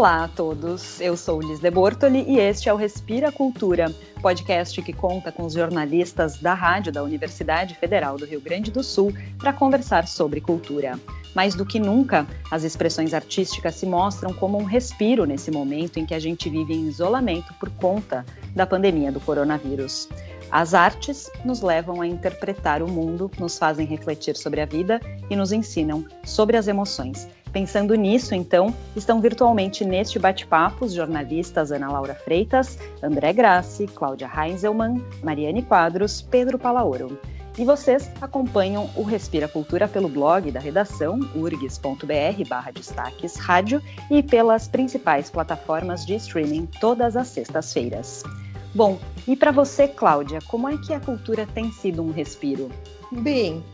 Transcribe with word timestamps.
Olá 0.00 0.24
a 0.24 0.28
todos, 0.28 0.98
eu 0.98 1.14
sou 1.14 1.42
Liz 1.42 1.60
de 1.60 1.70
Bortoli 1.70 2.24
e 2.26 2.38
este 2.38 2.70
é 2.70 2.72
o 2.72 2.76
Respira 2.76 3.30
Cultura, 3.30 3.94
podcast 4.22 4.80
que 4.80 4.94
conta 4.94 5.30
com 5.30 5.44
os 5.44 5.52
jornalistas 5.52 6.38
da 6.38 6.54
rádio 6.54 6.90
da 6.90 7.02
Universidade 7.02 7.74
Federal 7.74 8.16
do 8.16 8.24
Rio 8.24 8.40
Grande 8.40 8.70
do 8.70 8.82
Sul 8.82 9.12
para 9.36 9.52
conversar 9.52 10.08
sobre 10.08 10.40
cultura. 10.40 10.98
Mais 11.34 11.54
do 11.54 11.66
que 11.66 11.78
nunca, 11.78 12.26
as 12.50 12.64
expressões 12.64 13.12
artísticas 13.12 13.74
se 13.74 13.84
mostram 13.84 14.32
como 14.32 14.56
um 14.56 14.64
respiro 14.64 15.26
nesse 15.26 15.50
momento 15.50 15.98
em 15.98 16.06
que 16.06 16.14
a 16.14 16.18
gente 16.18 16.48
vive 16.48 16.72
em 16.72 16.88
isolamento 16.88 17.52
por 17.60 17.68
conta 17.68 18.24
da 18.56 18.66
pandemia 18.66 19.12
do 19.12 19.20
coronavírus. 19.20 20.08
As 20.50 20.72
artes 20.72 21.30
nos 21.44 21.60
levam 21.60 22.00
a 22.00 22.06
interpretar 22.06 22.82
o 22.82 22.90
mundo, 22.90 23.30
nos 23.38 23.58
fazem 23.58 23.86
refletir 23.86 24.34
sobre 24.34 24.62
a 24.62 24.66
vida 24.66 24.98
e 25.28 25.36
nos 25.36 25.52
ensinam 25.52 26.06
sobre 26.24 26.56
as 26.56 26.68
emoções. 26.68 27.28
Pensando 27.52 27.94
nisso, 27.94 28.34
então, 28.34 28.72
estão 28.94 29.20
virtualmente 29.20 29.84
neste 29.84 30.18
bate-papo 30.18 30.84
os 30.84 30.92
jornalistas 30.92 31.72
Ana 31.72 31.90
Laura 31.90 32.14
Freitas, 32.14 32.78
André 33.02 33.32
Grassi, 33.32 33.86
Cláudia 33.88 34.30
Heinzelmann, 34.32 35.04
Mariane 35.22 35.62
Quadros, 35.62 36.22
Pedro 36.22 36.58
Palaoro. 36.58 37.18
E 37.58 37.64
vocês 37.64 38.10
acompanham 38.20 38.88
o 38.96 39.02
Respira 39.02 39.48
Cultura 39.48 39.88
pelo 39.88 40.08
blog 40.08 40.50
da 40.52 40.60
redação 40.60 41.18
urgs.br 41.34 42.48
barra 42.48 42.70
destaques 42.70 43.36
rádio 43.36 43.82
e 44.08 44.22
pelas 44.22 44.68
principais 44.68 45.28
plataformas 45.28 46.06
de 46.06 46.14
streaming 46.14 46.66
todas 46.80 47.16
as 47.16 47.26
sextas-feiras. 47.28 48.22
Bom, 48.72 49.00
e 49.26 49.34
para 49.34 49.50
você, 49.50 49.88
Cláudia, 49.88 50.38
como 50.46 50.68
é 50.68 50.78
que 50.78 50.94
a 50.94 51.00
cultura 51.00 51.46
tem 51.52 51.72
sido 51.72 52.02
um 52.02 52.12
respiro? 52.12 52.70
Bem, 53.10 53.64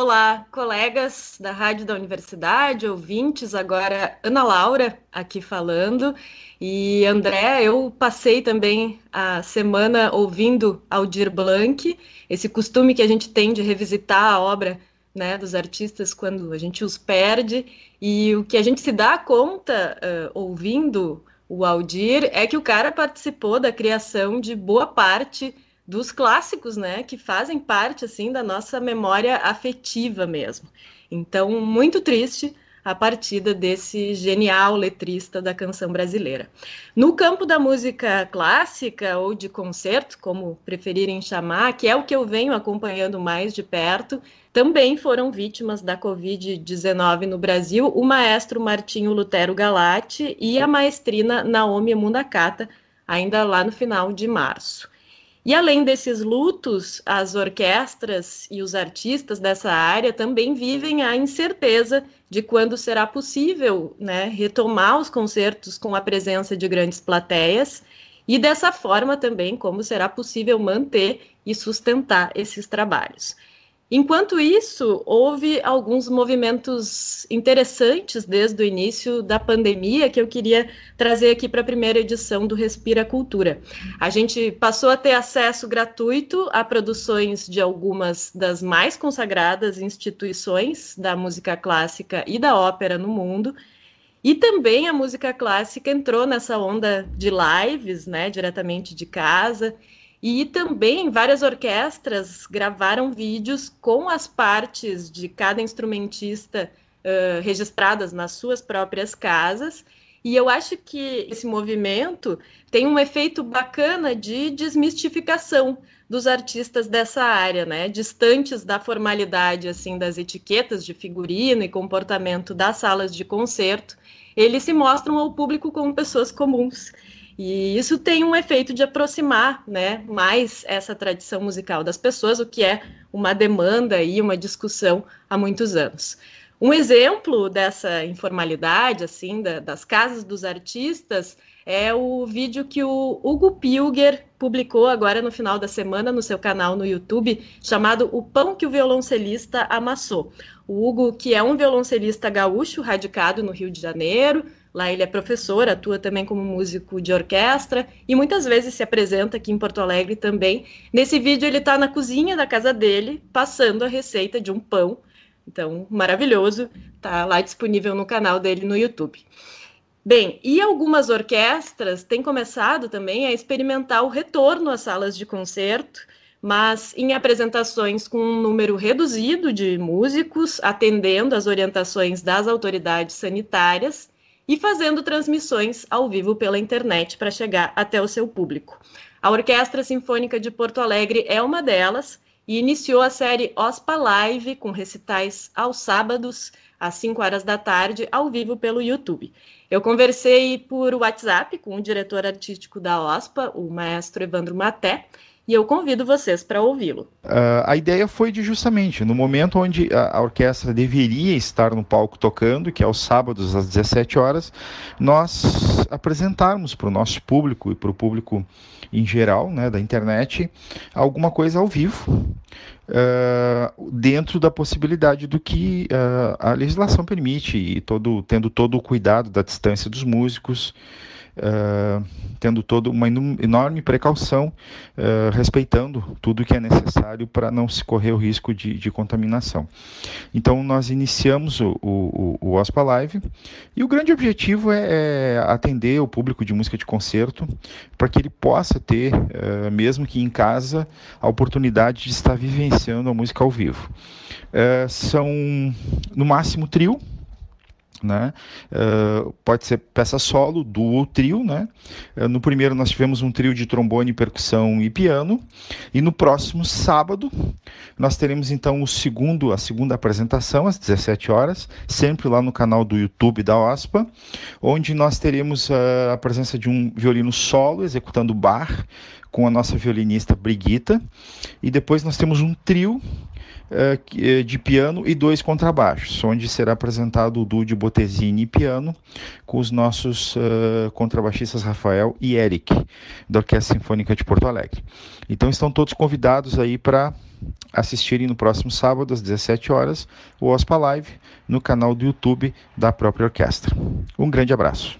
Olá, 0.00 0.46
colegas 0.52 1.36
da 1.40 1.50
Rádio 1.50 1.84
da 1.84 1.92
Universidade, 1.92 2.86
ouvintes, 2.86 3.52
agora 3.52 4.16
Ana 4.22 4.44
Laura 4.44 4.96
aqui 5.10 5.42
falando. 5.42 6.14
E 6.60 7.04
André, 7.04 7.64
eu 7.64 7.92
passei 7.98 8.40
também 8.40 9.00
a 9.12 9.42
semana 9.42 10.12
ouvindo 10.12 10.80
Aldir 10.88 11.28
Blanc, 11.32 11.98
esse 12.30 12.48
costume 12.48 12.94
que 12.94 13.02
a 13.02 13.08
gente 13.08 13.30
tem 13.30 13.52
de 13.52 13.60
revisitar 13.60 14.34
a 14.34 14.38
obra 14.38 14.78
né, 15.12 15.36
dos 15.36 15.52
artistas 15.52 16.14
quando 16.14 16.52
a 16.52 16.58
gente 16.58 16.84
os 16.84 16.96
perde. 16.96 17.66
E 18.00 18.36
o 18.36 18.44
que 18.44 18.56
a 18.56 18.62
gente 18.62 18.80
se 18.80 18.92
dá 18.92 19.18
conta 19.18 19.98
uh, 20.00 20.30
ouvindo 20.32 21.24
o 21.48 21.64
Aldir 21.64 22.30
é 22.32 22.46
que 22.46 22.56
o 22.56 22.62
cara 22.62 22.92
participou 22.92 23.58
da 23.58 23.72
criação 23.72 24.40
de 24.40 24.54
boa 24.54 24.86
parte 24.86 25.52
dos 25.88 26.12
clássicos, 26.12 26.76
né, 26.76 27.02
que 27.02 27.16
fazem 27.16 27.58
parte 27.58 28.04
assim 28.04 28.30
da 28.30 28.42
nossa 28.42 28.78
memória 28.78 29.38
afetiva 29.38 30.26
mesmo. 30.26 30.68
Então, 31.10 31.62
muito 31.62 32.02
triste 32.02 32.54
a 32.84 32.94
partida 32.94 33.54
desse 33.54 34.14
genial 34.14 34.76
letrista 34.76 35.40
da 35.40 35.54
canção 35.54 35.90
brasileira. 35.90 36.48
No 36.94 37.14
campo 37.14 37.46
da 37.46 37.58
música 37.58 38.26
clássica 38.30 39.18
ou 39.18 39.34
de 39.34 39.48
concerto, 39.48 40.18
como 40.20 40.58
preferirem 40.64 41.22
chamar, 41.22 41.74
que 41.74 41.88
é 41.88 41.96
o 41.96 42.04
que 42.04 42.14
eu 42.14 42.26
venho 42.26 42.52
acompanhando 42.52 43.18
mais 43.18 43.54
de 43.54 43.62
perto, 43.62 44.22
também 44.52 44.96
foram 44.96 45.30
vítimas 45.30 45.80
da 45.80 45.96
Covid-19 45.96 47.26
no 47.26 47.38
Brasil 47.38 47.88
o 47.88 48.04
maestro 48.04 48.60
Martinho 48.60 49.12
Lutero 49.12 49.54
Galati 49.54 50.36
e 50.38 50.58
a 50.58 50.66
maestrina 50.66 51.42
Naomi 51.42 51.94
Mundakata, 51.94 52.68
ainda 53.06 53.42
lá 53.42 53.64
no 53.64 53.72
final 53.72 54.12
de 54.12 54.28
março. 54.28 54.88
E 55.48 55.54
além 55.54 55.82
desses 55.82 56.20
lutos, 56.20 57.00
as 57.06 57.34
orquestras 57.34 58.46
e 58.50 58.60
os 58.60 58.74
artistas 58.74 59.38
dessa 59.38 59.72
área 59.72 60.12
também 60.12 60.52
vivem 60.52 61.02
a 61.02 61.16
incerteza 61.16 62.04
de 62.28 62.42
quando 62.42 62.76
será 62.76 63.06
possível 63.06 63.96
né, 63.98 64.24
retomar 64.24 64.98
os 64.98 65.08
concertos 65.08 65.78
com 65.78 65.94
a 65.94 66.02
presença 66.02 66.54
de 66.54 66.68
grandes 66.68 67.00
plateias 67.00 67.82
e 68.28 68.38
dessa 68.38 68.70
forma 68.70 69.16
também 69.16 69.56
como 69.56 69.82
será 69.82 70.06
possível 70.06 70.58
manter 70.58 71.30
e 71.46 71.54
sustentar 71.54 72.30
esses 72.34 72.66
trabalhos. 72.66 73.34
Enquanto 73.90 74.38
isso, 74.38 75.02
houve 75.06 75.62
alguns 75.62 76.10
movimentos 76.10 77.26
interessantes 77.30 78.26
desde 78.26 78.62
o 78.62 78.66
início 78.66 79.22
da 79.22 79.40
pandemia 79.40 80.10
que 80.10 80.20
eu 80.20 80.28
queria 80.28 80.68
trazer 80.94 81.30
aqui 81.30 81.48
para 81.48 81.62
a 81.62 81.64
primeira 81.64 81.98
edição 81.98 82.46
do 82.46 82.54
Respira 82.54 83.02
Cultura. 83.02 83.62
A 83.98 84.10
gente 84.10 84.52
passou 84.52 84.90
a 84.90 84.96
ter 84.96 85.12
acesso 85.12 85.66
gratuito 85.66 86.50
a 86.52 86.62
produções 86.62 87.46
de 87.46 87.62
algumas 87.62 88.30
das 88.34 88.62
mais 88.62 88.94
consagradas 88.94 89.80
instituições 89.80 90.94
da 90.98 91.16
música 91.16 91.56
clássica 91.56 92.22
e 92.26 92.38
da 92.38 92.54
ópera 92.54 92.98
no 92.98 93.08
mundo. 93.08 93.54
E 94.22 94.34
também 94.34 94.86
a 94.86 94.92
música 94.92 95.32
clássica 95.32 95.90
entrou 95.90 96.26
nessa 96.26 96.58
onda 96.58 97.08
de 97.16 97.30
lives, 97.30 98.06
né, 98.06 98.28
diretamente 98.28 98.94
de 98.94 99.06
casa. 99.06 99.74
E 100.22 100.44
também 100.44 101.10
várias 101.10 101.42
orquestras 101.42 102.46
gravaram 102.46 103.12
vídeos 103.12 103.72
com 103.80 104.08
as 104.08 104.26
partes 104.26 105.10
de 105.10 105.28
cada 105.28 105.62
instrumentista 105.62 106.70
uh, 107.04 107.40
registradas 107.40 108.12
nas 108.12 108.32
suas 108.32 108.60
próprias 108.60 109.14
casas. 109.14 109.84
E 110.24 110.34
eu 110.34 110.48
acho 110.48 110.76
que 110.76 111.28
esse 111.30 111.46
movimento 111.46 112.38
tem 112.70 112.86
um 112.86 112.98
efeito 112.98 113.44
bacana 113.44 114.14
de 114.14 114.50
desmistificação 114.50 115.78
dos 116.08 116.26
artistas 116.26 116.88
dessa 116.88 117.22
área, 117.22 117.64
né? 117.64 117.88
Distantes 117.88 118.64
da 118.64 118.80
formalidade 118.80 119.68
assim 119.68 119.98
das 119.98 120.18
etiquetas 120.18 120.84
de 120.84 120.94
figurino 120.94 121.62
e 121.62 121.68
comportamento 121.68 122.54
das 122.54 122.78
salas 122.78 123.14
de 123.14 123.24
concerto, 123.24 123.96
eles 124.36 124.62
se 124.62 124.72
mostram 124.72 125.18
ao 125.18 125.32
público 125.32 125.70
como 125.70 125.94
pessoas 125.94 126.32
comuns 126.32 126.92
e 127.38 127.78
isso 127.78 127.98
tem 127.98 128.24
um 128.24 128.34
efeito 128.34 128.74
de 128.74 128.82
aproximar 128.82 129.62
né, 129.66 130.02
mais 130.08 130.64
essa 130.66 130.92
tradição 130.92 131.40
musical 131.40 131.84
das 131.84 131.96
pessoas, 131.96 132.40
o 132.40 132.46
que 132.46 132.64
é 132.64 132.82
uma 133.12 133.32
demanda 133.32 134.02
e 134.02 134.20
uma 134.20 134.36
discussão 134.36 135.04
há 135.30 135.38
muitos 135.38 135.76
anos. 135.76 136.18
Um 136.60 136.72
exemplo 136.72 137.48
dessa 137.48 138.04
informalidade, 138.04 139.04
assim, 139.04 139.40
da, 139.40 139.60
das 139.60 139.84
casas 139.84 140.24
dos 140.24 140.42
artistas, 140.42 141.36
é 141.64 141.94
o 141.94 142.26
vídeo 142.26 142.64
que 142.64 142.82
o 142.82 143.20
Hugo 143.22 143.52
Pilger 143.52 144.24
publicou 144.36 144.88
agora 144.88 145.22
no 145.22 145.30
final 145.30 145.56
da 145.58 145.68
semana 145.68 146.10
no 146.10 146.22
seu 146.22 146.38
canal 146.38 146.74
no 146.74 146.84
YouTube, 146.84 147.44
chamado 147.62 148.08
O 148.10 148.22
Pão 148.22 148.56
que 148.56 148.66
o 148.66 148.70
Violoncelista 148.70 149.68
Amassou. 149.70 150.32
O 150.66 150.88
Hugo, 150.88 151.12
que 151.12 151.34
é 151.34 151.42
um 151.42 151.56
violoncelista 151.56 152.28
gaúcho 152.28 152.82
radicado 152.82 153.42
no 153.42 153.52
Rio 153.52 153.70
de 153.70 153.80
Janeiro, 153.80 154.44
Lá 154.78 154.92
ele 154.92 155.02
é 155.02 155.06
professor, 155.08 155.68
atua 155.68 155.98
também 155.98 156.24
como 156.24 156.40
músico 156.40 157.00
de 157.00 157.12
orquestra 157.12 157.88
e 158.06 158.14
muitas 158.14 158.44
vezes 158.44 158.74
se 158.74 158.82
apresenta 158.84 159.36
aqui 159.36 159.50
em 159.50 159.58
Porto 159.58 159.80
Alegre 159.80 160.14
também. 160.14 160.66
Nesse 160.92 161.18
vídeo 161.18 161.48
ele 161.48 161.58
está 161.58 161.76
na 161.76 161.88
cozinha 161.88 162.36
da 162.36 162.46
casa 162.46 162.72
dele, 162.72 163.20
passando 163.32 163.84
a 163.84 163.88
receita 163.88 164.40
de 164.40 164.52
um 164.52 164.60
pão. 164.60 164.98
Então, 165.48 165.84
maravilhoso, 165.90 166.70
está 166.94 167.24
lá 167.24 167.40
disponível 167.40 167.92
no 167.92 168.06
canal 168.06 168.38
dele 168.38 168.64
no 168.64 168.76
YouTube. 168.76 169.18
Bem, 170.04 170.38
e 170.44 170.60
algumas 170.60 171.08
orquestras 171.08 172.04
têm 172.04 172.22
começado 172.22 172.88
também 172.88 173.26
a 173.26 173.32
experimentar 173.32 174.04
o 174.04 174.08
retorno 174.08 174.70
às 174.70 174.82
salas 174.82 175.18
de 175.18 175.26
concerto, 175.26 176.06
mas 176.40 176.94
em 176.96 177.14
apresentações 177.14 178.06
com 178.06 178.18
um 178.18 178.40
número 178.40 178.76
reduzido 178.76 179.52
de 179.52 179.76
músicos, 179.76 180.60
atendendo 180.62 181.34
às 181.34 181.48
orientações 181.48 182.22
das 182.22 182.46
autoridades 182.46 183.16
sanitárias 183.16 184.16
e 184.48 184.56
fazendo 184.56 185.02
transmissões 185.02 185.84
ao 185.90 186.08
vivo 186.08 186.34
pela 186.34 186.58
internet 186.58 187.18
para 187.18 187.30
chegar 187.30 187.70
até 187.76 188.00
o 188.00 188.08
seu 188.08 188.26
público. 188.26 188.80
A 189.20 189.30
Orquestra 189.30 189.84
Sinfônica 189.84 190.40
de 190.40 190.50
Porto 190.50 190.80
Alegre 190.80 191.24
é 191.28 191.42
uma 191.42 191.62
delas 191.62 192.18
e 192.46 192.58
iniciou 192.58 193.02
a 193.02 193.10
série 193.10 193.52
OSPA 193.54 193.96
Live 193.96 194.56
com 194.56 194.70
recitais 194.70 195.50
aos 195.54 195.80
sábados 195.80 196.50
às 196.80 196.94
5 196.94 197.20
horas 197.20 197.42
da 197.42 197.58
tarde, 197.58 198.08
ao 198.10 198.30
vivo 198.30 198.56
pelo 198.56 198.80
YouTube. 198.80 199.32
Eu 199.70 199.82
conversei 199.82 200.56
por 200.56 200.94
WhatsApp 200.94 201.58
com 201.58 201.76
o 201.76 201.82
diretor 201.82 202.24
artístico 202.24 202.80
da 202.80 203.02
OSPA, 203.02 203.52
o 203.54 203.68
maestro 203.68 204.22
Evandro 204.22 204.54
Maté, 204.54 205.06
e 205.48 205.54
eu 205.54 205.64
convido 205.64 206.04
vocês 206.04 206.44
para 206.44 206.60
ouvi-lo. 206.60 207.08
Uh, 207.24 207.64
a 207.64 207.74
ideia 207.74 208.06
foi 208.06 208.30
de 208.30 208.42
justamente 208.42 209.02
no 209.02 209.14
momento 209.14 209.58
onde 209.58 209.88
a, 209.90 210.18
a, 210.18 210.20
orquestra 210.20 210.74
deveria 210.74 211.34
estar 211.34 211.74
no 211.74 211.82
palco 211.82 212.18
tocando, 212.18 212.70
que 212.70 212.82
é 212.82 212.86
aos 212.86 213.00
sábados 213.00 213.56
às 213.56 213.66
17 213.66 214.18
horas, 214.18 214.52
nós 215.00 215.86
apresentarmos 215.90 216.74
para 216.74 216.88
o 216.88 216.90
nosso 216.90 217.22
público 217.22 217.72
e 217.72 217.74
para 217.74 217.90
o 217.90 217.94
público 217.94 218.44
em 218.92 219.06
geral, 219.06 219.50
né, 219.50 219.70
da 219.70 219.80
internet, 219.80 220.50
alguma 220.94 221.30
coisa 221.30 221.58
ao 221.58 221.66
vivo, 221.66 222.10
uh, 222.88 223.90
dentro 223.90 224.38
da 224.38 224.50
possibilidade 224.50 225.26
do 225.26 225.40
que 225.40 225.88
uh, 225.90 226.36
a 226.38 226.52
legislação 226.52 227.04
permite 227.04 227.56
e 227.56 227.80
todo, 227.80 228.22
tendo 228.22 228.50
todo 228.50 228.76
o 228.76 228.82
cuidado 228.82 229.30
da 229.30 229.42
distância 229.42 229.90
dos 229.90 230.04
músicos 230.04 230.74
uh, 231.38 232.04
tendo 232.38 232.62
toda 232.62 232.90
uma 232.90 233.08
enorme 233.08 233.82
precaução, 233.82 234.52
uh, 234.96 235.30
respeitando 235.32 236.16
tudo 236.20 236.44
que 236.44 236.54
é 236.54 236.60
necessário 236.60 237.26
para 237.26 237.50
não 237.50 237.68
se 237.68 237.84
correr 237.84 238.12
o 238.12 238.16
risco 238.16 238.54
de, 238.54 238.74
de 238.74 238.90
contaminação. 238.90 239.68
Então, 240.34 240.62
nós 240.62 240.90
iniciamos 240.90 241.60
o, 241.60 241.78
o, 241.82 242.38
o 242.40 242.52
OSPA 242.54 242.82
Live 242.82 243.22
e 243.76 243.82
o 243.82 243.88
grande 243.88 244.12
objetivo 244.12 244.72
é, 244.72 245.36
é 245.36 245.44
atender 245.46 246.00
o 246.00 246.08
público 246.08 246.44
de 246.44 246.52
música 246.52 246.76
de 246.76 246.86
concerto 246.86 247.48
para 247.96 248.08
que 248.08 248.18
ele 248.18 248.30
possa 248.30 248.78
ter, 248.78 249.14
uh, 249.14 249.70
mesmo 249.70 250.06
que 250.06 250.20
em 250.20 250.30
casa, 250.30 250.86
a 251.20 251.28
oportunidade 251.28 252.04
de 252.04 252.10
estar 252.10 252.36
vivenciando 252.36 253.08
a 253.10 253.14
música 253.14 253.42
ao 253.42 253.50
vivo. 253.50 253.90
são, 254.88 255.26
no 256.14 256.24
máximo, 256.24 256.66
trio 256.66 257.00
né? 258.02 258.32
Uh, 258.70 259.32
pode 259.44 259.66
ser 259.66 259.78
peça 259.78 260.18
solo, 260.18 260.62
duo 260.62 260.92
ou 260.92 261.06
trio, 261.06 261.44
né? 261.44 261.68
Uh, 262.16 262.28
no 262.28 262.40
primeiro 262.40 262.74
nós 262.74 262.90
tivemos 262.90 263.22
um 263.22 263.30
trio 263.30 263.54
de 263.54 263.66
trombone, 263.66 264.12
percussão 264.12 264.80
e 264.82 264.90
piano, 264.90 265.40
e 265.92 266.00
no 266.00 266.12
próximo 266.12 266.64
sábado 266.64 267.30
nós 267.98 268.16
teremos 268.16 268.50
então 268.50 268.82
o 268.82 268.86
segundo, 268.86 269.52
a 269.52 269.58
segunda 269.58 269.94
apresentação 269.94 270.66
às 270.66 270.78
17 270.78 271.32
horas, 271.32 271.68
sempre 271.86 272.28
lá 272.28 272.40
no 272.40 272.52
canal 272.52 272.84
do 272.84 272.96
YouTube 272.96 273.42
da 273.42 273.58
OSPA, 273.58 274.06
onde 274.60 274.94
nós 274.94 275.18
teremos 275.18 275.68
uh, 275.68 276.12
a 276.12 276.16
presença 276.16 276.58
de 276.58 276.68
um 276.68 276.92
violino 276.94 277.32
solo 277.32 277.84
executando 277.84 278.34
bar 278.34 278.86
com 279.30 279.46
a 279.46 279.50
nossa 279.50 279.76
violinista 279.76 280.34
Brigitta, 280.34 281.00
e 281.62 281.70
depois 281.70 282.02
nós 282.02 282.16
temos 282.16 282.40
um 282.40 282.54
trio 282.54 283.00
de 284.44 284.58
piano 284.58 285.06
e 285.06 285.14
dois 285.14 285.42
contrabaixos, 285.42 286.22
onde 286.24 286.48
será 286.48 286.72
apresentado 286.72 287.40
o 287.40 287.44
duo 287.44 287.64
de 287.64 287.74
Botesini 287.74 288.42
e 288.42 288.46
piano 288.46 288.94
com 289.44 289.58
os 289.58 289.70
nossos 289.70 290.36
uh, 290.36 290.90
contrabaixistas 290.94 291.62
Rafael 291.62 292.16
e 292.20 292.34
Eric, 292.36 292.74
da 293.28 293.40
Orquestra 293.40 293.78
Sinfônica 293.78 294.16
de 294.16 294.24
Porto 294.24 294.46
Alegre. 294.46 294.82
Então 295.28 295.50
estão 295.50 295.70
todos 295.70 295.92
convidados 295.92 296.58
aí 296.58 296.78
para 296.78 297.12
assistirem 297.72 298.26
no 298.26 298.34
próximo 298.34 298.70
sábado, 298.70 299.12
às 299.12 299.20
17 299.20 299.70
horas, 299.72 300.08
o 300.40 300.48
OSPA 300.48 300.76
Live 300.76 301.08
no 301.46 301.60
canal 301.60 301.94
do 301.94 302.06
YouTube 302.06 302.54
da 302.76 302.92
própria 302.92 303.24
orquestra. 303.24 303.76
Um 304.18 304.30
grande 304.30 304.52
abraço. 304.52 304.98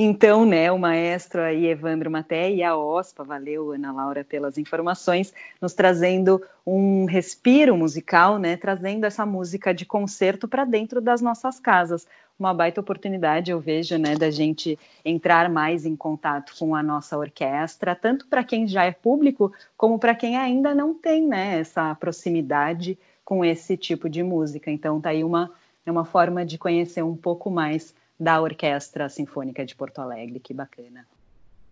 Então, 0.00 0.46
né, 0.46 0.70
o 0.70 0.78
maestro 0.78 1.42
aí, 1.42 1.66
Evandro 1.66 2.08
Maté, 2.08 2.52
e 2.52 2.62
a 2.62 2.76
OSPA, 2.76 3.24
valeu, 3.24 3.72
Ana 3.72 3.90
Laura, 3.90 4.22
pelas 4.22 4.56
informações, 4.56 5.34
nos 5.60 5.74
trazendo 5.74 6.40
um 6.64 7.04
respiro 7.04 7.76
musical, 7.76 8.38
né, 8.38 8.56
trazendo 8.56 9.06
essa 9.06 9.26
música 9.26 9.74
de 9.74 9.84
concerto 9.84 10.46
para 10.46 10.64
dentro 10.64 11.00
das 11.00 11.20
nossas 11.20 11.58
casas. 11.58 12.06
Uma 12.38 12.54
baita 12.54 12.80
oportunidade, 12.80 13.50
eu 13.50 13.58
vejo, 13.58 13.98
né, 13.98 14.14
da 14.14 14.30
gente 14.30 14.78
entrar 15.04 15.50
mais 15.50 15.84
em 15.84 15.96
contato 15.96 16.54
com 16.56 16.76
a 16.76 16.82
nossa 16.82 17.18
orquestra, 17.18 17.96
tanto 17.96 18.28
para 18.28 18.44
quem 18.44 18.68
já 18.68 18.84
é 18.84 18.92
público, 18.92 19.52
como 19.76 19.98
para 19.98 20.14
quem 20.14 20.36
ainda 20.36 20.72
não 20.76 20.94
tem, 20.94 21.26
né, 21.26 21.58
essa 21.58 21.92
proximidade 21.96 22.96
com 23.24 23.44
esse 23.44 23.76
tipo 23.76 24.08
de 24.08 24.22
música. 24.22 24.70
Então, 24.70 25.00
tá 25.00 25.10
aí 25.10 25.24
uma, 25.24 25.50
é 25.84 25.90
uma 25.90 26.04
forma 26.04 26.46
de 26.46 26.56
conhecer 26.56 27.02
um 27.02 27.16
pouco 27.16 27.50
mais 27.50 27.92
da 28.18 28.40
Orquestra 28.40 29.08
Sinfônica 29.08 29.64
de 29.64 29.74
Porto 29.76 30.00
Alegre. 30.00 30.40
Que 30.40 30.52
bacana. 30.52 31.06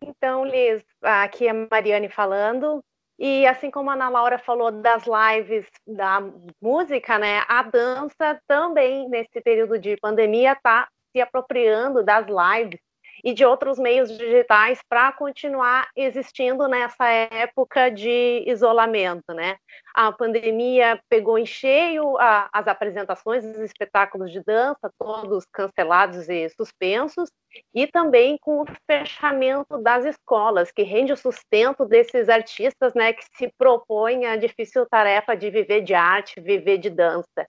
Então, 0.00 0.44
Liz, 0.44 0.82
aqui 1.02 1.46
é 1.46 1.50
a 1.50 1.68
Mariane 1.70 2.08
falando. 2.08 2.82
E 3.18 3.46
assim 3.46 3.70
como 3.70 3.90
a 3.90 3.94
Ana 3.94 4.10
Laura 4.10 4.38
falou 4.38 4.70
das 4.70 5.04
lives 5.06 5.66
da 5.86 6.22
música, 6.60 7.18
né, 7.18 7.42
a 7.48 7.62
dança 7.62 8.38
também, 8.46 9.08
nesse 9.08 9.40
período 9.40 9.78
de 9.78 9.96
pandemia, 9.96 10.52
está 10.52 10.86
se 11.12 11.20
apropriando 11.20 12.04
das 12.04 12.26
lives 12.26 12.78
e 13.26 13.34
de 13.34 13.44
outros 13.44 13.76
meios 13.76 14.16
digitais 14.16 14.78
para 14.88 15.10
continuar 15.10 15.90
existindo 15.96 16.68
nessa 16.68 17.08
época 17.08 17.90
de 17.90 18.44
isolamento, 18.46 19.34
né? 19.34 19.56
A 19.92 20.12
pandemia 20.12 21.02
pegou 21.08 21.36
em 21.36 21.44
cheio 21.44 22.16
a, 22.18 22.48
as 22.52 22.68
apresentações 22.68 23.42
dos 23.42 23.58
espetáculos 23.58 24.30
de 24.30 24.40
dança, 24.44 24.92
todos 24.96 25.44
cancelados 25.52 26.28
e 26.28 26.48
suspensos, 26.50 27.28
e 27.74 27.88
também 27.88 28.38
com 28.40 28.62
o 28.62 28.66
fechamento 28.88 29.76
das 29.78 30.04
escolas, 30.04 30.70
que 30.70 30.84
rende 30.84 31.12
o 31.12 31.16
sustento 31.16 31.84
desses 31.84 32.28
artistas, 32.28 32.94
né, 32.94 33.12
que 33.12 33.24
se 33.34 33.52
propõem 33.58 34.26
a 34.26 34.36
difícil 34.36 34.86
tarefa 34.86 35.34
de 35.34 35.50
viver 35.50 35.80
de 35.80 35.94
arte, 35.94 36.40
viver 36.40 36.78
de 36.78 36.90
dança. 36.90 37.44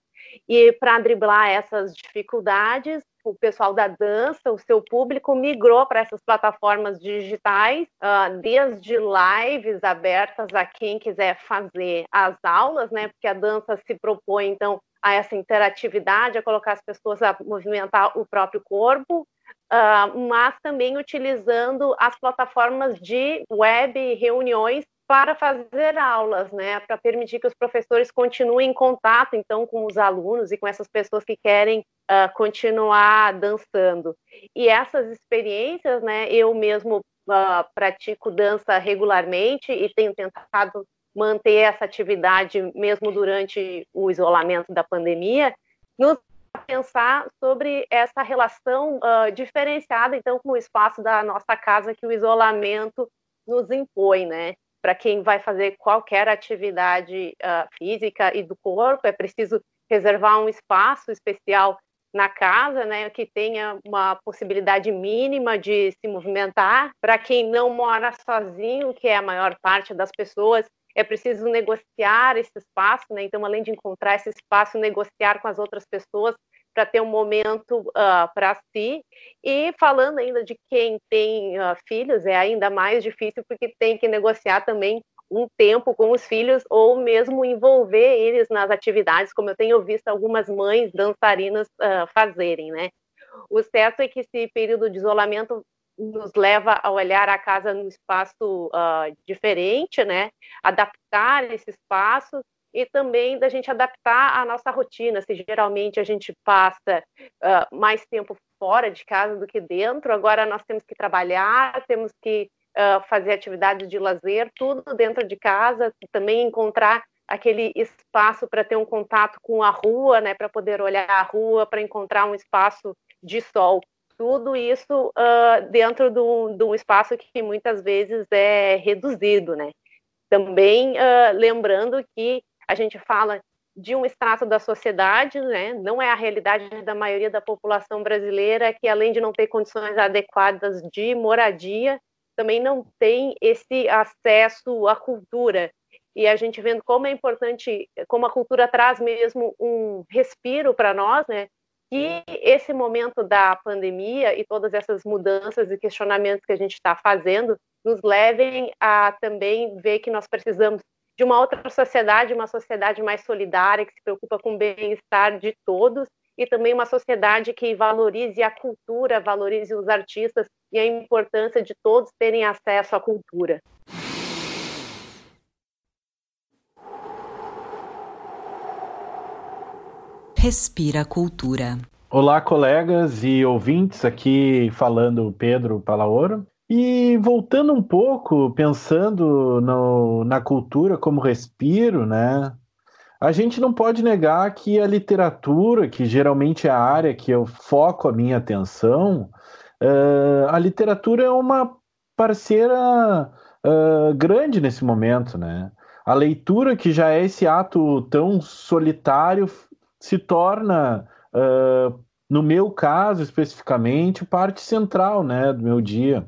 E 0.49 0.71
para 0.73 0.99
driblar 0.99 1.49
essas 1.49 1.93
dificuldades, 1.93 3.03
o 3.29 3.35
pessoal 3.35 3.73
da 3.73 3.87
dança, 3.87 4.51
o 4.51 4.57
seu 4.57 4.81
público 4.81 5.35
migrou 5.35 5.85
para 5.85 5.99
essas 5.99 6.21
plataformas 6.23 6.99
digitais, 6.99 7.87
uh, 8.01 8.39
desde 8.41 8.95
lives 8.97 9.83
abertas 9.83 10.47
a 10.53 10.65
quem 10.65 10.99
quiser 10.99 11.37
fazer 11.39 12.05
as 12.11 12.35
aulas, 12.43 12.91
né? 12.91 13.07
Porque 13.09 13.27
a 13.27 13.33
dança 13.33 13.77
se 13.85 13.95
propõe 13.95 14.47
então 14.47 14.79
a 15.01 15.13
essa 15.13 15.35
interatividade, 15.35 16.37
a 16.37 16.43
colocar 16.43 16.73
as 16.73 16.81
pessoas 16.81 17.21
a 17.21 17.35
movimentar 17.45 18.17
o 18.17 18.25
próprio 18.25 18.61
corpo, 18.63 19.27
uh, 19.71 20.19
mas 20.27 20.55
também 20.61 20.97
utilizando 20.97 21.95
as 21.99 22.19
plataformas 22.19 22.99
de 22.99 23.43
web 23.49 24.15
reuniões 24.15 24.85
para 25.07 25.33
fazer 25.35 25.97
aulas, 25.97 26.51
né, 26.51 26.81
para 26.81 26.97
permitir 26.97 27.39
que 27.39 27.47
os 27.47 27.53
professores 27.53 28.11
continuem 28.11 28.69
em 28.69 28.73
contato, 28.73 29.35
então, 29.35 29.65
com 29.65 29.85
os 29.85 29.97
alunos 29.97 30.51
e 30.51 30.57
com 30.57 30.67
essas 30.67 30.87
pessoas 30.87 31.23
que 31.23 31.37
querem 31.37 31.79
uh, 31.79 32.33
continuar 32.35 33.33
dançando. 33.33 34.15
E 34.53 34.67
essas 34.67 35.09
experiências, 35.09 36.03
né, 36.03 36.29
eu 36.29 36.53
mesmo 36.53 36.97
uh, 36.97 37.65
pratico 37.73 38.29
dança 38.29 38.77
regularmente 38.77 39.71
e 39.71 39.91
tenho 39.93 40.13
tentado 40.13 40.85
manter 41.15 41.55
essa 41.55 41.85
atividade 41.85 42.61
mesmo 42.75 43.11
durante 43.11 43.87
o 43.93 44.11
isolamento 44.11 44.73
da 44.73 44.83
pandemia, 44.83 45.55
nos 45.97 46.19
pensar 46.67 47.27
sobre 47.39 47.87
essa 47.89 48.21
relação 48.23 48.97
uh, 48.97 49.31
diferenciada, 49.31 50.17
então, 50.17 50.37
com 50.39 50.51
o 50.51 50.57
espaço 50.57 51.01
da 51.01 51.23
nossa 51.23 51.55
casa 51.55 51.95
que 51.95 52.05
o 52.05 52.11
isolamento 52.11 53.09
nos 53.47 53.71
impõe, 53.71 54.25
né? 54.25 54.53
Para 54.81 54.95
quem 54.95 55.21
vai 55.21 55.39
fazer 55.39 55.75
qualquer 55.77 56.27
atividade 56.27 57.33
uh, 57.43 57.67
física 57.77 58.35
e 58.35 58.43
do 58.43 58.55
corpo, 58.61 59.07
é 59.07 59.11
preciso 59.11 59.59
reservar 59.89 60.39
um 60.39 60.49
espaço 60.49 61.11
especial 61.11 61.77
na 62.13 62.29
casa, 62.29 62.85
né, 62.85 63.09
que 63.09 63.25
tenha 63.25 63.77
uma 63.85 64.15
possibilidade 64.25 64.91
mínima 64.91 65.57
de 65.57 65.91
se 65.91 66.07
movimentar. 66.07 66.91
Para 67.01 67.17
quem 67.17 67.49
não 67.49 67.69
mora 67.69 68.11
sozinho, 68.27 68.93
que 68.93 69.07
é 69.07 69.15
a 69.15 69.21
maior 69.21 69.55
parte 69.61 69.93
das 69.93 70.09
pessoas, 70.15 70.65
é 70.95 71.03
preciso 71.03 71.45
negociar 71.47 72.37
esse 72.37 72.51
espaço, 72.57 73.05
né? 73.11 73.21
Então, 73.21 73.45
além 73.45 73.61
de 73.61 73.69
encontrar 73.69 74.15
esse 74.15 74.29
espaço, 74.29 74.79
negociar 74.79 75.39
com 75.39 75.47
as 75.47 75.59
outras 75.59 75.83
pessoas 75.85 76.33
para 76.77 76.85
ter 76.85 77.01
um 77.01 77.07
momento 77.07 77.79
uh, 77.79 77.91
ah, 77.95 78.31
para 78.35 78.53
si. 78.71 79.03
E 79.43 79.73
falando 79.79 80.19
ainda 80.19 80.43
de 80.43 80.55
quem 80.69 80.99
tem 81.09 81.59
uh, 81.59 81.75
filhos, 81.87 82.23
é 82.23 82.35
ainda 82.35 82.69
mais 82.69 83.03
difícil 83.03 83.43
porque 83.49 83.73
tem 83.79 83.97
que 83.97 84.07
negociar 84.07 84.61
também 84.61 85.01
um 85.29 85.47
tempo 85.57 85.95
com 85.95 86.11
os 86.11 86.23
filhos 86.23 86.63
ou 86.69 87.01
mesmo 87.01 87.43
envolver 87.43 88.19
eles 88.19 88.47
nas 88.51 88.69
atividades, 88.69 89.33
como 89.33 89.49
eu 89.49 89.55
tenho 89.55 89.83
visto 89.83 90.07
algumas 90.07 90.47
mães 90.47 90.91
dançarinas 90.93 91.67
uh, 91.81 92.05
fazerem, 92.13 92.69
né? 92.71 92.89
O 93.49 93.63
certo 93.63 94.01
é 94.01 94.07
que 94.07 94.19
esse 94.19 94.47
período 94.53 94.87
de 94.87 94.99
isolamento 94.99 95.65
nos 95.97 96.31
leva 96.35 96.79
a 96.83 96.91
olhar 96.91 97.27
a 97.27 97.39
casa 97.39 97.73
num 97.73 97.87
espaço 97.87 98.67
uh, 98.67 99.17
diferente, 99.27 100.05
né? 100.05 100.29
Adaptar 100.61 101.51
esse 101.51 101.71
espaço 101.71 102.39
e 102.73 102.85
também 102.85 103.39
da 103.39 103.49
gente 103.49 103.69
adaptar 103.71 104.39
a 104.39 104.45
nossa 104.45 104.71
rotina. 104.71 105.21
Se 105.21 105.43
geralmente 105.47 105.99
a 105.99 106.03
gente 106.03 106.33
passa 106.43 107.03
uh, 107.43 107.75
mais 107.75 108.05
tempo 108.05 108.35
fora 108.59 108.89
de 108.91 109.05
casa 109.05 109.35
do 109.35 109.47
que 109.47 109.61
dentro, 109.61 110.13
agora 110.13 110.45
nós 110.45 110.63
temos 110.67 110.83
que 110.83 110.95
trabalhar, 110.95 111.83
temos 111.87 112.11
que 112.21 112.49
uh, 112.77 113.01
fazer 113.07 113.33
atividades 113.33 113.87
de 113.87 113.97
lazer, 113.97 114.51
tudo 114.55 114.83
dentro 114.95 115.25
de 115.25 115.35
casa, 115.35 115.93
também 116.11 116.41
encontrar 116.41 117.03
aquele 117.27 117.73
espaço 117.75 118.47
para 118.47 118.63
ter 118.63 118.77
um 118.77 118.85
contato 118.85 119.37
com 119.41 119.61
a 119.61 119.69
rua, 119.69 120.21
né, 120.21 120.33
para 120.33 120.47
poder 120.47 120.81
olhar 120.81 121.09
a 121.09 121.23
rua, 121.23 121.65
para 121.65 121.81
encontrar 121.81 122.25
um 122.25 122.33
espaço 122.33 122.95
de 123.21 123.41
sol. 123.41 123.81
Tudo 124.17 124.55
isso 124.55 125.09
uh, 125.09 125.69
dentro 125.69 126.09
de 126.09 126.63
um 126.63 126.73
espaço 126.73 127.15
que 127.17 127.43
muitas 127.43 127.83
vezes 127.83 128.25
é 128.31 128.75
reduzido, 128.77 129.55
né? 129.55 129.71
Também 130.27 130.93
uh, 130.93 131.33
lembrando 131.33 132.03
que 132.15 132.41
a 132.67 132.75
gente 132.75 132.99
fala 132.99 133.39
de 133.75 133.95
um 133.95 134.03
extrato 134.03 134.43
da 134.45 134.57
sociedade, 134.57 135.39
né? 135.39 135.73
não 135.73 136.01
é 136.01 136.09
a 136.09 136.15
realidade 136.15 136.81
da 136.81 136.95
maioria 136.95 137.29
da 137.29 137.39
população 137.39 138.01
brasileira, 138.01 138.73
que 138.73 138.87
além 138.87 139.11
de 139.11 139.21
não 139.21 139.31
ter 139.31 139.45
condições 139.45 139.95
adequadas 139.97 140.81
de 140.91 141.13
moradia, 141.13 141.99
também 142.35 142.59
não 142.59 142.85
tem 142.99 143.35
esse 143.39 143.87
acesso 143.87 144.87
à 144.87 144.95
cultura. 144.95 145.71
E 146.15 146.27
a 146.27 146.35
gente 146.35 146.59
vendo 146.59 146.83
como 146.83 147.05
é 147.05 147.11
importante, 147.11 147.87
como 148.07 148.25
a 148.25 148.31
cultura 148.31 148.67
traz 148.67 148.99
mesmo 148.99 149.55
um 149.59 150.03
respiro 150.09 150.73
para 150.73 150.93
nós, 150.93 151.25
né? 151.27 151.47
Que 151.91 152.23
esse 152.27 152.73
momento 152.73 153.23
da 153.23 153.55
pandemia 153.55 154.37
e 154.37 154.43
todas 154.43 154.73
essas 154.73 155.03
mudanças 155.05 155.71
e 155.71 155.77
questionamentos 155.77 156.43
que 156.45 156.51
a 156.51 156.57
gente 156.57 156.73
está 156.73 156.95
fazendo 156.95 157.55
nos 157.85 158.01
levem 158.03 158.71
a 158.79 159.15
também 159.21 159.77
ver 159.77 159.99
que 159.99 160.11
nós 160.11 160.27
precisamos 160.27 160.81
de 161.17 161.23
uma 161.23 161.39
outra 161.39 161.67
sociedade, 161.67 162.33
uma 162.33 162.45
sociedade 162.45 163.01
mais 163.01 163.21
solidária, 163.25 163.85
que 163.85 163.93
se 163.93 164.03
preocupa 164.03 164.37
com 164.37 164.53
o 164.53 164.57
bem-estar 164.57 165.39
de 165.39 165.55
todos, 165.65 166.07
e 166.37 166.45
também 166.45 166.71
uma 166.71 166.85
sociedade 166.85 167.51
que 167.53 167.73
valorize 167.73 168.43
a 168.43 168.51
cultura, 168.51 169.19
valorize 169.19 169.73
os 169.73 169.87
artistas 169.89 170.45
e 170.71 170.77
a 170.77 170.85
importância 170.85 171.63
de 171.63 171.73
todos 171.83 172.11
terem 172.19 172.45
acesso 172.45 172.95
à 172.95 172.99
cultura. 172.99 173.59
Respira 180.37 181.03
Cultura. 181.03 181.79
Olá, 182.11 182.39
colegas 182.39 183.23
e 183.23 183.43
ouvintes, 183.43 184.05
aqui 184.05 184.69
falando 184.71 185.33
Pedro 185.35 185.79
Palaoro. 185.79 186.45
E 186.69 187.17
voltando 187.17 187.71
um 187.73 187.81
pouco, 187.81 188.51
pensando 188.53 189.61
no, 189.61 190.25
na 190.25 190.41
cultura 190.41 190.97
como 190.97 191.21
respiro, 191.21 192.05
né? 192.05 192.53
A 193.21 193.31
gente 193.31 193.61
não 193.61 193.73
pode 193.73 194.03
negar 194.03 194.53
que 194.53 194.79
a 194.79 194.85
literatura, 194.85 195.87
que 195.87 196.05
geralmente 196.05 196.67
é 196.67 196.71
a 196.71 196.77
área 196.77 197.15
que 197.15 197.31
eu 197.31 197.45
foco 197.45 198.09
a 198.09 198.13
minha 198.13 198.37
atenção, 198.37 199.29
uh, 199.81 200.49
a 200.49 200.59
literatura 200.59 201.23
é 201.23 201.29
uma 201.29 201.73
parceira 202.17 203.31
uh, 203.65 204.13
grande 204.15 204.59
nesse 204.59 204.83
momento, 204.83 205.37
né? 205.37 205.71
A 206.05 206.13
leitura, 206.13 206.75
que 206.75 206.91
já 206.91 207.11
é 207.11 207.23
esse 207.23 207.47
ato 207.47 208.01
tão 208.03 208.41
solitário, 208.41 209.49
se 209.99 210.17
torna, 210.17 211.07
uh, 211.33 211.97
no 212.29 212.43
meu 212.43 212.71
caso 212.71 213.23
especificamente, 213.23 214.25
parte 214.25 214.61
central, 214.61 215.23
né, 215.23 215.51
do 215.53 215.63
meu 215.63 215.81
dia. 215.81 216.27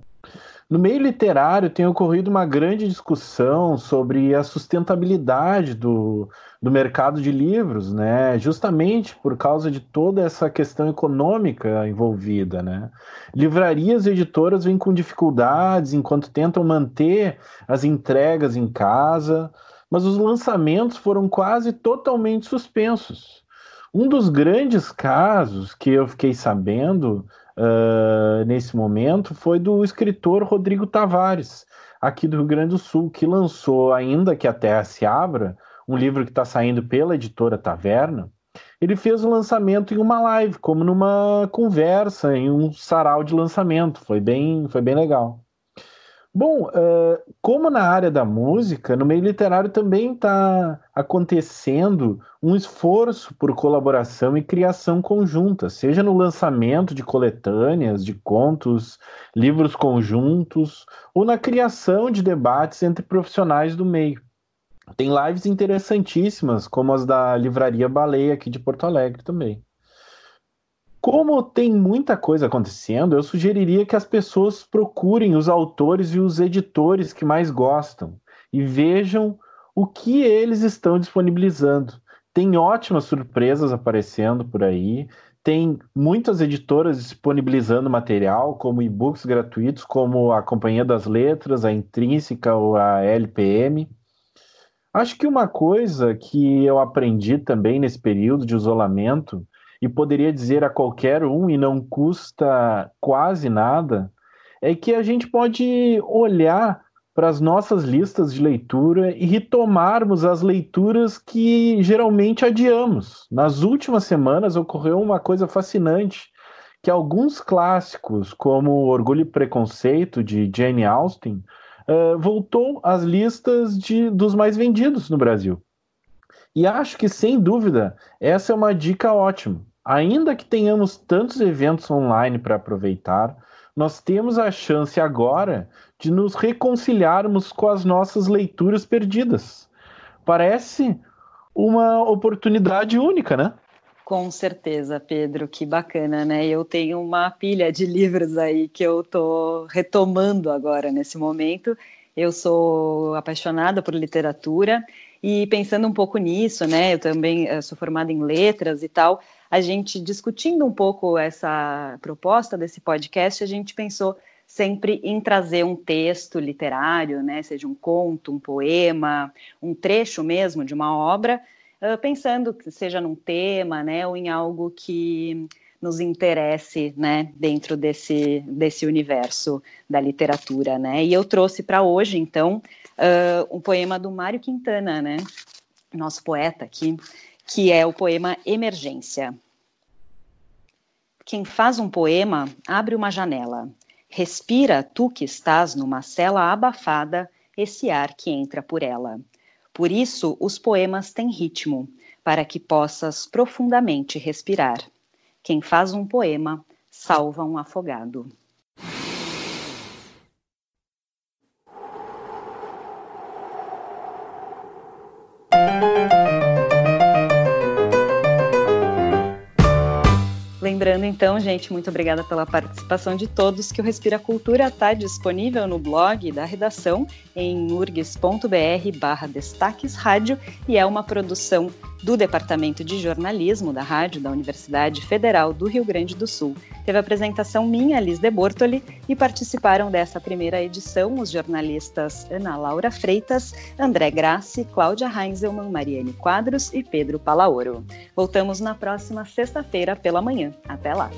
No 0.70 0.78
meio 0.78 1.02
literário 1.02 1.68
tem 1.68 1.88
ocorrido 1.88 2.30
uma 2.30 2.46
grande 2.46 2.88
discussão 2.88 3.76
sobre 3.76 4.36
a 4.36 4.44
sustentabilidade 4.44 5.74
do, 5.74 6.30
do 6.62 6.70
mercado 6.70 7.20
de 7.20 7.32
livros, 7.32 7.92
né? 7.92 8.38
Justamente 8.38 9.16
por 9.16 9.36
causa 9.36 9.72
de 9.72 9.80
toda 9.80 10.22
essa 10.22 10.48
questão 10.48 10.88
econômica 10.88 11.88
envolvida, 11.88 12.62
né? 12.62 12.92
Livrarias 13.34 14.06
e 14.06 14.12
editoras 14.12 14.64
vêm 14.64 14.78
com 14.78 14.94
dificuldades 14.94 15.94
enquanto 15.94 16.30
tentam 16.30 16.64
manter 16.64 17.40
as 17.68 17.84
entregas 17.84 18.56
em 18.56 18.68
casa, 18.68 19.52
mas 19.90 20.06
os 20.06 20.20
lançamentos 20.20 20.98
foram 20.98 21.28
quase 21.28 21.74
totalmente 21.74 22.46
suspensos. 22.46 23.44
Um 23.92 24.08
dos 24.08 24.30
grandes 24.30 24.92
casos 24.92 25.74
que 25.74 25.90
eu 25.90 26.08
fiquei 26.08 26.32
sabendo 26.32 27.26
uh, 27.60 28.46
nesse 28.46 28.76
momento 28.76 29.36
foi 29.36 29.60
do 29.60 29.84
escritor 29.84 30.44
Rodrigo 30.44 30.88
Tavares, 30.88 31.66
aqui 32.02 32.28
do 32.28 32.38
Rio 32.38 32.46
Grande 32.46 32.70
do 32.70 32.78
Sul, 32.78 33.10
que 33.10 33.26
lançou, 33.26 33.94
ainda 33.94 34.36
que 34.36 34.48
a 34.48 34.54
Terra 34.54 34.84
se 34.86 35.06
abra, 35.06 35.58
um 35.88 35.98
livro 35.98 36.24
que 36.24 36.32
está 36.32 36.46
saindo 36.46 36.82
pela 36.82 37.16
editora 37.16 37.58
Taverna. 37.58 38.32
Ele 38.80 38.96
fez 38.96 39.24
o 39.24 39.30
lançamento 39.30 39.94
em 39.94 39.98
uma 39.98 40.22
live, 40.22 40.58
como 40.60 40.84
numa 40.84 41.48
conversa, 41.52 42.36
em 42.36 42.50
um 42.50 42.72
sarau 42.72 43.24
de 43.24 43.34
lançamento. 43.34 44.00
Foi 44.06 44.20
bem, 44.20 44.68
foi 44.70 44.82
bem 44.82 44.96
legal. 44.96 45.44
Bom, 46.40 46.70
uh, 46.70 47.22
como 47.42 47.70
na 47.70 47.82
área 47.82 48.10
da 48.10 48.24
música, 48.24 48.96
no 48.96 49.06
meio 49.06 49.22
literário 49.22 49.70
também 49.70 50.14
está 50.14 50.80
acontecendo 50.96 52.22
um 52.42 52.56
esforço 52.56 53.36
por 53.36 53.54
colaboração 53.54 54.38
e 54.38 54.42
criação 54.42 55.02
conjunta, 55.02 55.70
seja 55.70 56.02
no 56.02 56.16
lançamento 56.16 56.96
de 56.96 57.04
coletâneas, 57.04 58.06
de 58.06 58.14
contos, 58.14 58.98
livros 59.36 59.76
conjuntos, 59.76 60.86
ou 61.14 61.26
na 61.26 61.38
criação 61.38 62.10
de 62.10 62.24
debates 62.24 62.82
entre 62.84 63.04
profissionais 63.04 63.76
do 63.76 63.84
meio. 63.84 64.22
Tem 64.96 65.10
lives 65.10 65.46
interessantíssimas, 65.46 66.70
como 66.70 66.94
as 66.94 67.06
da 67.06 67.36
Livraria 67.36 67.90
Baleia 67.90 68.36
aqui 68.36 68.50
de 68.50 68.60
Porto 68.60 68.86
Alegre 68.86 69.22
também. 69.24 69.62
Como 71.12 71.42
tem 71.42 71.74
muita 71.74 72.16
coisa 72.16 72.46
acontecendo, 72.46 73.16
eu 73.16 73.24
sugeriria 73.24 73.84
que 73.84 73.96
as 73.96 74.06
pessoas 74.06 74.64
procurem 74.64 75.36
os 75.36 75.50
autores 75.50 76.14
e 76.14 76.20
os 76.20 76.40
editores 76.40 77.12
que 77.12 77.26
mais 77.26 77.50
gostam 77.50 78.20
e 78.54 78.62
vejam 78.62 79.36
o 79.74 79.88
que 79.88 80.22
eles 80.22 80.62
estão 80.62 81.00
disponibilizando. 81.00 82.00
Tem 82.32 82.56
ótimas 82.56 83.06
surpresas 83.06 83.74
aparecendo 83.74 84.46
por 84.46 84.64
aí, 84.64 85.08
tem 85.44 85.80
muitas 85.96 86.42
editoras 86.42 87.00
disponibilizando 87.00 87.90
material, 87.90 88.56
como 88.60 88.80
e-books 88.80 89.26
gratuitos, 89.26 89.84
como 89.84 90.32
a 90.32 90.44
Companhia 90.44 90.86
das 90.86 91.08
Letras, 91.08 91.66
a 91.66 91.72
Intrínseca 91.72 92.54
ou 92.54 92.78
a 92.78 93.02
LPM. 93.04 93.90
Acho 94.94 95.18
que 95.18 95.26
uma 95.26 95.48
coisa 95.48 96.14
que 96.14 96.64
eu 96.64 96.78
aprendi 96.78 97.40
também 97.40 97.80
nesse 97.80 98.00
período 98.00 98.46
de 98.46 98.54
isolamento 98.54 99.44
e 99.82 99.88
poderia 99.88 100.34
dizer 100.34 100.64
a 100.64 100.70
qualquer 100.70 101.24
um, 101.24 101.50
e 101.50 101.58
não 101.58 101.80
custa 101.82 102.92
quase 103.00 103.50
nada, 103.50 104.12
é 104.62 104.76
que 104.76 104.94
a 104.94 105.02
gente 105.02 105.28
pode 105.28 106.00
olhar 106.04 106.82
para 107.16 107.30
as 107.30 107.42
nossas 107.42 107.84
listas 107.84 108.34
de 108.34 108.42
leitura 108.42 109.12
e 109.12 109.26
retomarmos 109.26 110.24
as 110.24 110.42
leituras 110.42 111.18
que 111.18 111.82
geralmente 111.82 112.46
adiamos. 112.46 113.28
Nas 113.32 113.62
últimas 113.62 114.04
semanas 114.04 114.56
ocorreu 114.56 115.02
uma 115.02 115.20
coisa 115.20 115.48
fascinante, 115.48 116.30
que 116.82 116.90
alguns 116.90 117.42
clássicos, 117.42 118.34
como 118.34 118.86
Orgulho 118.86 119.22
e 119.22 119.26
Preconceito, 119.26 120.24
de 120.24 120.50
Jane 120.56 120.86
Austen, 120.86 121.44
uh, 121.90 122.18
voltou 122.18 122.80
às 122.84 123.04
listas 123.04 123.78
de, 123.78 124.10
dos 124.10 124.34
mais 124.34 124.56
vendidos 124.56 125.10
no 125.10 125.18
Brasil. 125.18 125.62
E 126.56 126.66
acho 126.66 126.98
que, 126.98 127.10
sem 127.10 127.40
dúvida, 127.40 127.98
essa 128.20 128.54
é 128.54 128.56
uma 128.56 128.74
dica 128.74 129.14
ótima 129.14 129.69
ainda 129.90 130.36
que 130.36 130.46
tenhamos 130.46 130.98
tantos 130.98 131.42
eventos 131.42 131.90
online 131.90 132.38
para 132.38 132.58
aproveitar, 132.58 133.36
nós 133.76 134.00
temos 134.00 134.38
a 134.38 134.52
chance 134.52 135.02
agora 135.02 135.68
de 135.98 136.12
nos 136.12 136.36
reconciliarmos 136.36 137.52
com 137.52 137.68
as 137.70 137.84
nossas 137.84 138.28
leituras 138.28 138.86
perdidas. 138.86 139.68
Parece 140.24 140.96
uma 141.56 142.04
oportunidade 142.04 143.00
única, 143.00 143.36
né? 143.36 143.52
Com 144.06 144.30
certeza, 144.30 145.00
Pedro, 145.00 145.48
que 145.48 145.66
bacana, 145.66 146.24
né? 146.24 146.46
Eu 146.46 146.64
tenho 146.64 147.02
uma 147.02 147.32
pilha 147.32 147.72
de 147.72 147.88
livros 147.88 148.38
aí 148.38 148.68
que 148.68 148.84
eu 148.84 149.04
tô 149.04 149.66
retomando 149.72 150.52
agora 150.52 150.92
nesse 150.92 151.18
momento. 151.18 151.76
Eu 152.16 152.32
sou 152.32 153.16
apaixonada 153.16 153.82
por 153.82 153.96
literatura 153.96 154.84
e 155.22 155.48
pensando 155.48 155.88
um 155.88 155.94
pouco 155.94 156.20
nisso, 156.20 156.68
né? 156.68 156.94
Eu 156.94 157.00
também 157.00 157.46
eu 157.46 157.62
sou 157.64 157.76
formada 157.76 158.12
em 158.12 158.22
letras 158.24 158.84
e 158.84 158.88
tal 158.88 159.20
a 159.50 159.62
gente 159.62 160.00
discutindo 160.00 160.66
um 160.66 160.72
pouco 160.72 161.18
essa 161.18 161.98
proposta 162.02 162.58
desse 162.58 162.80
podcast, 162.80 163.44
a 163.44 163.48
gente 163.48 163.74
pensou 163.74 164.16
sempre 164.46 165.00
em 165.04 165.22
trazer 165.22 165.64
um 165.64 165.76
texto 165.76 166.40
literário, 166.40 167.22
né, 167.22 167.42
seja 167.44 167.68
um 167.68 167.76
conto, 167.76 168.34
um 168.34 168.40
poema, 168.40 169.32
um 169.62 169.76
trecho 169.76 170.24
mesmo 170.24 170.66
de 170.66 170.74
uma 170.74 170.96
obra, 170.96 171.40
pensando 172.02 172.54
que 172.54 172.70
seja 172.72 173.00
num 173.00 173.16
tema, 173.16 173.84
né, 173.84 174.06
ou 174.06 174.18
em 174.18 174.28
algo 174.28 174.72
que 174.72 175.48
nos 175.82 176.00
interesse, 176.00 176.94
né, 176.98 177.32
dentro 177.36 177.78
desse, 177.78 178.44
desse 178.48 178.86
universo 178.86 179.64
da 179.90 180.02
literatura, 180.02 180.78
né, 180.78 181.06
e 181.06 181.14
eu 181.14 181.24
trouxe 181.24 181.64
para 181.64 181.82
hoje, 181.82 182.18
então, 182.18 182.62
uh, 182.98 183.56
um 183.56 183.62
poema 183.62 183.98
do 183.98 184.12
Mário 184.12 184.40
Quintana, 184.40 185.02
né, 185.02 185.18
nosso 185.94 186.24
poeta 186.24 186.66
aqui, 186.66 186.98
que 187.52 187.72
é 187.72 187.84
o 187.84 187.92
poema 187.92 188.38
Emergência. 188.46 189.34
Quem 191.26 191.44
faz 191.44 191.80
um 191.80 191.90
poema 191.90 192.48
abre 192.68 192.94
uma 192.94 193.10
janela. 193.10 193.68
Respira, 194.08 194.84
tu 194.84 195.10
que 195.10 195.26
estás 195.26 195.74
numa 195.74 196.04
cela 196.04 196.52
abafada, 196.52 197.28
esse 197.58 197.90
ar 197.90 198.14
que 198.14 198.30
entra 198.30 198.62
por 198.62 198.84
ela. 198.84 199.20
Por 199.74 199.92
isso, 199.92 200.38
os 200.40 200.60
poemas 200.60 201.12
têm 201.12 201.32
ritmo, 201.32 201.90
para 202.24 202.46
que 202.46 202.60
possas 202.60 203.26
profundamente 203.26 204.20
respirar. 204.20 204.80
Quem 205.42 205.60
faz 205.60 205.92
um 205.92 206.06
poema 206.06 206.64
salva 206.92 207.44
um 207.44 207.58
afogado. 207.58 208.30
Lembrando 220.70 221.04
então, 221.04 221.40
gente, 221.40 221.74
muito 221.74 221.90
obrigada 221.90 222.24
pela 222.24 222.46
participação 222.46 223.16
de 223.16 223.26
todos, 223.26 223.72
que 223.72 223.82
o 223.82 223.84
Respira 223.84 224.20
Cultura 224.20 224.68
está 224.68 224.94
disponível 224.94 225.68
no 225.68 225.80
blog 225.80 226.32
da 226.32 226.46
redação 226.46 227.08
em 227.36 227.72
urgs.br 227.72 229.00
barra 229.00 229.26
destaques 229.26 229.96
rádio 229.96 230.38
e 230.68 230.78
é 230.78 230.86
uma 230.86 231.02
produção 231.02 231.72
do 232.02 232.16
Departamento 232.16 232.84
de 232.84 233.00
Jornalismo 233.00 233.74
da 233.74 233.82
Rádio 233.82 234.22
da 234.22 234.32
Universidade 234.32 235.06
Federal 235.06 235.54
do 235.54 235.68
Rio 235.68 235.84
Grande 235.84 236.16
do 236.16 236.26
Sul. 236.26 236.56
Teve 236.86 236.98
a 236.98 237.02
apresentação 237.02 237.68
minha, 237.68 238.00
Liz 238.00 238.20
de 238.20 238.32
Bortoli, 238.32 238.84
e 239.08 239.16
participaram 239.16 239.92
dessa 239.92 240.20
primeira 240.20 240.62
edição 240.62 241.20
os 241.20 241.30
jornalistas 241.30 242.30
Ana 242.32 242.56
Laura 242.58 242.90
Freitas, 242.90 243.54
André 243.78 244.10
Grassi, 244.12 244.66
Cláudia 244.66 245.08
Heinzelmann, 245.08 245.70
Mariane 245.70 246.14
Quadros 246.14 246.74
e 246.74 246.84
Pedro 246.84 247.20
Palaoro. 247.20 247.86
Voltamos 248.16 248.60
na 248.60 248.74
próxima 248.74 249.26
sexta-feira 249.26 249.96
pela 249.96 250.22
manhã. 250.22 250.54
Até 250.68 250.94
lá! 250.94 251.10